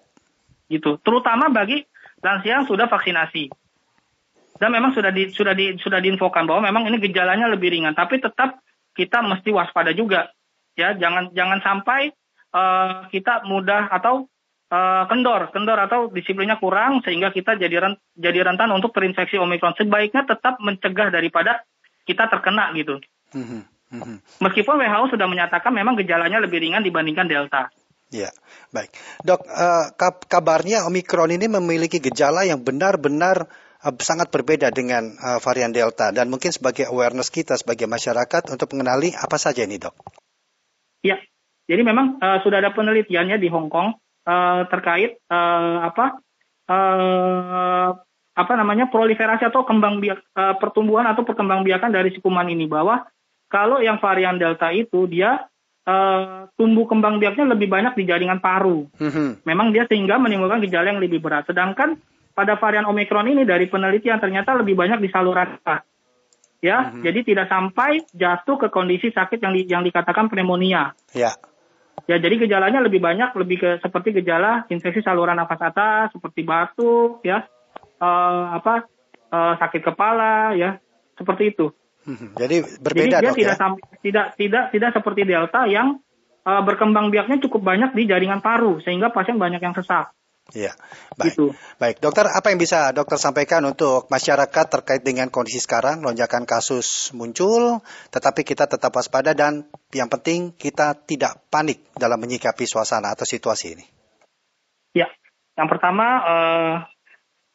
Gitu. 0.70 0.96
Terutama 1.04 1.52
bagi 1.52 1.84
lansia 2.22 2.62
yang 2.62 2.66
sudah 2.70 2.86
vaksinasi 2.86 3.50
dan 4.62 4.70
memang 4.70 4.94
sudah 4.94 5.10
di, 5.10 5.34
sudah 5.34 5.58
di, 5.58 5.74
sudah 5.74 5.98
diinfokan 5.98 6.46
bahwa 6.46 6.70
memang 6.70 6.86
ini 6.86 7.02
gejalanya 7.02 7.50
lebih 7.50 7.74
ringan 7.74 7.98
tapi 7.98 8.22
tetap 8.22 8.62
kita 8.94 9.18
mesti 9.26 9.50
waspada 9.50 9.90
juga 9.90 10.30
ya 10.78 10.94
jangan 10.94 11.34
jangan 11.34 11.58
sampai 11.66 12.14
uh, 12.54 13.10
kita 13.10 13.42
mudah 13.50 13.90
atau 13.90 14.30
uh, 14.70 15.04
kendor 15.10 15.50
kendor 15.50 15.78
atau 15.82 16.06
disiplinnya 16.14 16.62
kurang 16.62 17.02
sehingga 17.02 17.34
kita 17.34 17.58
jadi 17.58 17.82
rent, 17.82 17.98
jadi 18.14 18.46
rentan 18.46 18.70
untuk 18.70 18.94
terinfeksi 18.94 19.34
omikron 19.42 19.74
sebaiknya 19.74 20.22
tetap 20.30 20.62
mencegah 20.62 21.10
daripada 21.10 21.66
kita 22.06 22.30
terkena 22.30 22.70
gitu 22.78 23.02
mm 23.34 23.42
-hmm. 23.42 23.60
Meskipun 24.40 24.80
WHO 24.80 25.12
sudah 25.12 25.28
menyatakan 25.28 25.72
memang 25.74 26.00
gejalanya 26.00 26.40
lebih 26.40 26.64
ringan 26.64 26.80
dibandingkan 26.80 27.28
delta 27.28 27.68
Ya, 28.12 28.28
baik. 28.76 28.92
Dok, 29.24 29.40
uh, 29.48 29.88
kabarnya 30.28 30.84
Omikron 30.84 31.32
ini 31.32 31.48
memiliki 31.48 31.96
gejala 31.96 32.44
yang 32.44 32.60
benar-benar 32.60 33.48
uh, 33.80 33.94
sangat 34.04 34.28
berbeda 34.28 34.68
dengan 34.68 35.16
uh, 35.16 35.40
varian 35.40 35.72
Delta 35.72 36.12
dan 36.12 36.28
mungkin 36.28 36.52
sebagai 36.52 36.92
awareness 36.92 37.32
kita 37.32 37.56
sebagai 37.56 37.88
masyarakat 37.88 38.52
untuk 38.52 38.68
mengenali 38.76 39.16
apa 39.16 39.40
saja 39.40 39.64
ini 39.64 39.80
dok. 39.80 39.96
Ya, 41.00 41.24
jadi 41.64 41.80
memang 41.88 42.20
uh, 42.20 42.44
sudah 42.44 42.60
ada 42.60 42.76
penelitiannya 42.76 43.40
di 43.40 43.48
Hong 43.48 43.72
Kong 43.72 43.96
uh, 44.28 44.60
terkait 44.68 45.16
uh, 45.32 45.88
apa 45.88 46.20
uh, 46.68 47.90
apa 48.32 48.52
namanya 48.60 48.92
proliferasi 48.92 49.48
atau 49.48 49.64
kembang 49.64 50.04
biak 50.04 50.20
uh, 50.36 50.60
pertumbuhan 50.60 51.08
atau 51.08 51.24
perkembangbiakan 51.24 51.96
dari 51.96 52.12
si 52.12 52.20
kuman 52.20 52.52
ini 52.52 52.68
bahwa 52.68 53.08
kalau 53.52 53.84
yang 53.84 54.00
varian 54.00 54.40
Delta 54.40 54.72
itu 54.72 55.04
dia 55.04 55.44
uh, 55.84 56.48
tumbuh 56.56 56.88
kembang 56.88 57.20
biaknya 57.20 57.52
lebih 57.52 57.68
banyak 57.68 57.92
di 58.00 58.08
jaringan 58.08 58.40
paru. 58.40 58.88
Mm 58.96 59.10
-hmm. 59.12 59.28
Memang 59.44 59.76
dia 59.76 59.84
sehingga 59.84 60.16
menimbulkan 60.16 60.64
gejala 60.64 60.96
yang 60.96 61.04
lebih 61.04 61.20
berat. 61.20 61.44
Sedangkan 61.44 62.00
pada 62.32 62.56
varian 62.56 62.88
Omikron 62.88 63.28
ini 63.28 63.44
dari 63.44 63.68
penelitian 63.68 64.16
ternyata 64.16 64.56
lebih 64.56 64.72
banyak 64.72 65.04
di 65.04 65.08
saluran 65.12 65.56
nafas. 65.56 65.84
Ya, 66.62 66.78
mm-hmm. 66.78 67.02
jadi 67.02 67.20
tidak 67.26 67.46
sampai 67.50 68.06
jatuh 68.14 68.54
ke 68.54 68.68
kondisi 68.70 69.10
sakit 69.10 69.42
yang 69.42 69.52
di, 69.52 69.62
yang 69.66 69.82
dikatakan 69.82 70.30
pneumonia. 70.30 70.94
Ya. 71.10 71.34
Ya, 72.06 72.18
jadi 72.22 72.38
gejalanya 72.38 72.78
lebih 72.82 73.02
banyak 73.02 73.34
lebih 73.34 73.56
ke 73.58 73.70
seperti 73.82 74.14
gejala 74.14 74.66
infeksi 74.70 75.02
saluran 75.02 75.38
nafas 75.38 75.58
atas 75.58 76.14
seperti 76.14 76.46
batuk 76.46 77.18
ya. 77.26 77.46
Uh, 77.98 78.58
apa 78.58 78.86
uh, 79.30 79.54
sakit 79.58 79.82
kepala 79.82 80.54
ya, 80.54 80.78
seperti 81.18 81.50
itu. 81.50 81.74
Mm-hmm. 82.02 82.30
Jadi 82.34 82.56
berbeda 82.82 83.16
Jadi 83.18 83.22
dia 83.22 83.30
dok, 83.30 83.36
tidak, 83.38 83.56
ya? 83.56 83.68
tidak 84.02 84.26
tidak 84.34 84.64
tidak 84.74 84.90
seperti 84.90 85.22
delta 85.22 85.60
yang 85.70 86.02
uh, 86.42 86.62
berkembang 86.66 87.14
biaknya 87.14 87.38
cukup 87.38 87.62
banyak 87.62 87.94
di 87.94 88.10
jaringan 88.10 88.42
paru 88.42 88.82
sehingga 88.82 89.14
pasien 89.14 89.38
banyak 89.38 89.62
yang 89.62 89.74
sesak. 89.74 90.10
Iya, 90.50 90.74
baik. 91.14 91.32
Gitu. 91.32 91.54
Baik, 91.78 91.96
dokter, 92.02 92.26
apa 92.26 92.50
yang 92.50 92.58
bisa 92.58 92.90
dokter 92.90 93.14
sampaikan 93.14 93.62
untuk 93.62 94.10
masyarakat 94.10 94.66
terkait 94.66 95.00
dengan 95.06 95.30
kondisi 95.30 95.62
sekarang, 95.62 96.02
lonjakan 96.02 96.44
kasus 96.44 97.14
muncul, 97.14 97.78
tetapi 98.10 98.42
kita 98.42 98.66
tetap 98.66 98.90
waspada 98.90 99.38
dan 99.38 99.70
yang 99.94 100.10
penting 100.10 100.50
kita 100.58 100.98
tidak 101.06 101.46
panik 101.46 101.86
dalam 101.94 102.18
menyikapi 102.18 102.66
suasana 102.66 103.14
atau 103.14 103.22
situasi 103.22 103.66
ini. 103.78 103.86
Ya, 104.92 105.08
yang 105.54 105.70
pertama 105.70 106.06
eh, 106.26 106.74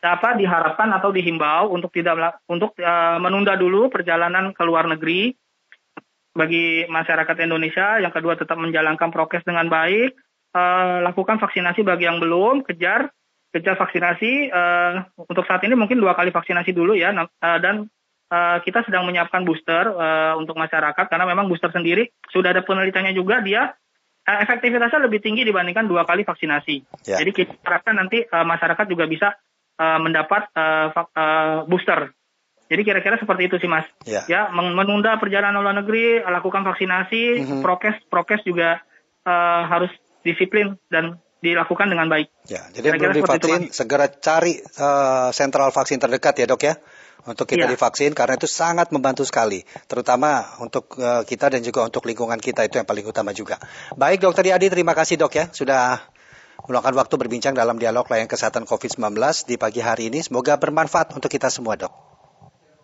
apa 0.08 0.40
diharapkan 0.40 0.88
atau 0.96 1.12
dihimbau 1.12 1.74
untuk 1.74 1.92
tidak 1.92 2.40
untuk 2.48 2.78
eh, 2.80 3.18
menunda 3.20 3.60
dulu 3.60 3.92
perjalanan 3.92 4.56
ke 4.56 4.64
luar 4.64 4.88
negeri 4.88 5.36
bagi 6.38 6.86
masyarakat 6.86 7.36
Indonesia. 7.44 7.98
Yang 7.98 8.22
kedua 8.22 8.38
tetap 8.38 8.62
menjalankan 8.62 9.10
prokes 9.10 9.42
dengan 9.42 9.66
baik 9.68 10.14
uh, 10.54 11.02
lakukan 11.02 11.42
vaksinasi 11.42 11.82
bagi 11.82 12.06
yang 12.06 12.22
belum, 12.22 12.62
kejar 12.62 13.10
kejar 13.50 13.74
vaksinasi. 13.74 14.54
Uh, 14.54 15.02
untuk 15.26 15.50
saat 15.50 15.66
ini 15.66 15.74
mungkin 15.74 15.98
dua 15.98 16.14
kali 16.14 16.30
vaksinasi 16.30 16.78
dulu 16.78 16.94
ya, 16.94 17.10
uh, 17.16 17.58
dan 17.58 17.90
uh, 18.30 18.58
kita 18.62 18.86
sedang 18.86 19.10
menyiapkan 19.10 19.42
booster 19.42 19.90
uh, 19.90 20.38
untuk 20.38 20.54
masyarakat 20.60 21.06
karena 21.10 21.26
memang 21.26 21.50
booster 21.50 21.74
sendiri 21.74 22.14
sudah 22.30 22.54
ada 22.54 22.62
penelitiannya 22.62 23.18
juga 23.18 23.42
dia 23.42 23.74
uh, 24.28 24.38
efektivitasnya 24.44 25.10
lebih 25.10 25.24
tinggi 25.24 25.48
dibandingkan 25.48 25.90
dua 25.90 26.06
kali 26.06 26.28
vaksinasi. 26.28 27.08
Ya. 27.10 27.18
Jadi 27.24 27.32
kita 27.34 27.54
harapkan 27.66 27.98
nanti 27.98 28.22
uh, 28.28 28.46
masyarakat 28.46 28.86
juga 28.86 29.10
bisa 29.10 29.34
uh, 29.78 30.00
mendapat 30.00 30.50
uh, 30.54 30.92
uh, 30.94 31.58
booster 31.66 32.12
Jadi 32.68 32.84
kira-kira 32.84 33.16
seperti 33.16 33.48
itu 33.48 33.56
sih 33.64 33.72
Mas. 33.72 33.88
Ya. 34.04 34.28
Ya, 34.28 34.42
men- 34.52 34.76
menunda 34.76 35.16
perjalanan 35.16 35.64
luar 35.64 35.72
negeri, 35.72 36.20
lakukan 36.20 36.68
vaksinasi, 36.68 37.40
Mhm. 37.40 37.64
prokes 37.64 37.96
prokes 38.12 38.44
juga 38.44 38.84
eh, 39.24 39.62
harus 39.68 39.88
disiplin 40.20 40.76
dan 40.92 41.16
dilakukan 41.40 41.88
dengan 41.88 42.08
baik. 42.08 42.28
Ya, 42.48 42.68
jadi 42.72 42.92
Kira-kira 42.92 43.12
belum 43.16 43.24
seperti 43.24 43.40
itu, 43.40 43.48
divaksin, 43.48 43.72
segera 43.72 44.06
cari 44.12 44.54
eh, 44.60 45.30
sentral 45.32 45.72
vaksin 45.72 45.96
terdekat 45.96 46.36
ya 46.40 46.48
dok 46.48 46.62
ya, 46.64 46.76
untuk 47.24 47.48
kita 47.48 47.68
Iya. 47.68 47.72
divaksin 47.72 48.12
karena 48.12 48.36
itu 48.36 48.52
sangat 48.52 48.92
membantu 48.92 49.24
sekali, 49.24 49.64
terutama 49.88 50.44
untuk 50.60 50.92
eh, 51.00 51.24
kita 51.24 51.48
dan 51.48 51.64
juga 51.64 51.88
untuk 51.88 52.04
lingkungan 52.04 52.40
kita 52.40 52.68
itu 52.68 52.84
yang 52.84 52.88
paling 52.88 53.08
utama 53.08 53.32
juga. 53.32 53.64
Baik 53.96 54.20
dokter 54.20 54.44
Yadi, 54.44 54.68
terima 54.68 54.92
kasih 54.92 55.16
dok 55.16 55.32
ya 55.32 55.48
sudah 55.52 56.04
meluangkan 56.66 56.98
waktu 56.98 57.16
berbincang 57.22 57.54
dalam 57.54 57.78
dialog 57.78 58.10
layanan 58.10 58.26
kesehatan 58.26 58.66
COVID-19 58.66 59.14
di 59.46 59.56
pagi 59.62 59.86
hari 59.86 60.10
ini. 60.10 60.26
Semoga 60.26 60.58
bermanfaat 60.58 61.14
untuk 61.14 61.30
kita 61.30 61.54
semua 61.54 61.78
dok. 61.78 61.94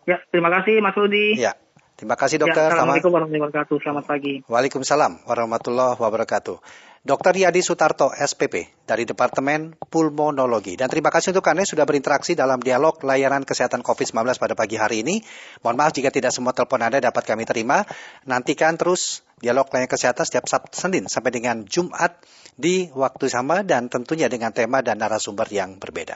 Ya, 0.05 0.21
terima 0.29 0.51
kasih 0.51 0.83
Mas 0.83 0.93
Rudi. 0.93 1.39
Ya, 1.39 1.57
terima 1.95 2.15
kasih 2.19 2.37
Ya, 2.37 2.47
dokter. 2.47 2.69
Selamat- 2.69 2.73
Assalamualaikum 2.99 3.11
warahmatullahi 3.11 3.43
wabarakatuh. 3.49 3.75
Selamat 3.83 4.05
pagi. 4.07 4.33
Waalaikumsalam 4.47 5.11
warahmatullahi 5.29 5.95
wabarakatuh. 5.99 6.57
Dr. 7.03 7.35
Yadi 7.35 7.59
Sutarto, 7.59 8.15
SPP, 8.15 8.87
dari 8.87 9.03
Departemen 9.03 9.75
Pulmonologi. 9.91 10.79
Dan 10.79 10.87
terima 10.87 11.11
kasih 11.11 11.35
untuk 11.35 11.43
Anda 11.51 11.67
sudah 11.67 11.83
berinteraksi 11.83 12.31
dalam 12.31 12.63
dialog 12.63 12.95
layanan 13.03 13.43
kesehatan 13.43 13.83
COVID-19 13.83 14.39
pada 14.39 14.55
pagi 14.55 14.79
hari 14.79 15.03
ini. 15.03 15.19
Mohon 15.67 15.77
maaf 15.83 15.91
jika 15.91 16.15
tidak 16.15 16.31
semua 16.31 16.55
telepon 16.55 16.79
Anda 16.79 17.03
dapat 17.03 17.27
kami 17.27 17.43
terima. 17.43 17.83
Nantikan 18.23 18.79
terus 18.79 19.19
dialog 19.43 19.67
layanan 19.67 19.91
kesehatan 19.91 20.23
setiap 20.23 20.47
Sabtu 20.47 20.79
Senin 20.79 21.11
sampai 21.11 21.35
dengan 21.35 21.67
Jumat 21.67 22.23
di 22.55 22.87
waktu 22.95 23.27
sama 23.27 23.67
dan 23.67 23.91
tentunya 23.91 24.31
dengan 24.31 24.55
tema 24.55 24.79
dan 24.79 24.95
narasumber 25.03 25.51
yang 25.51 25.83
berbeda. 25.83 26.15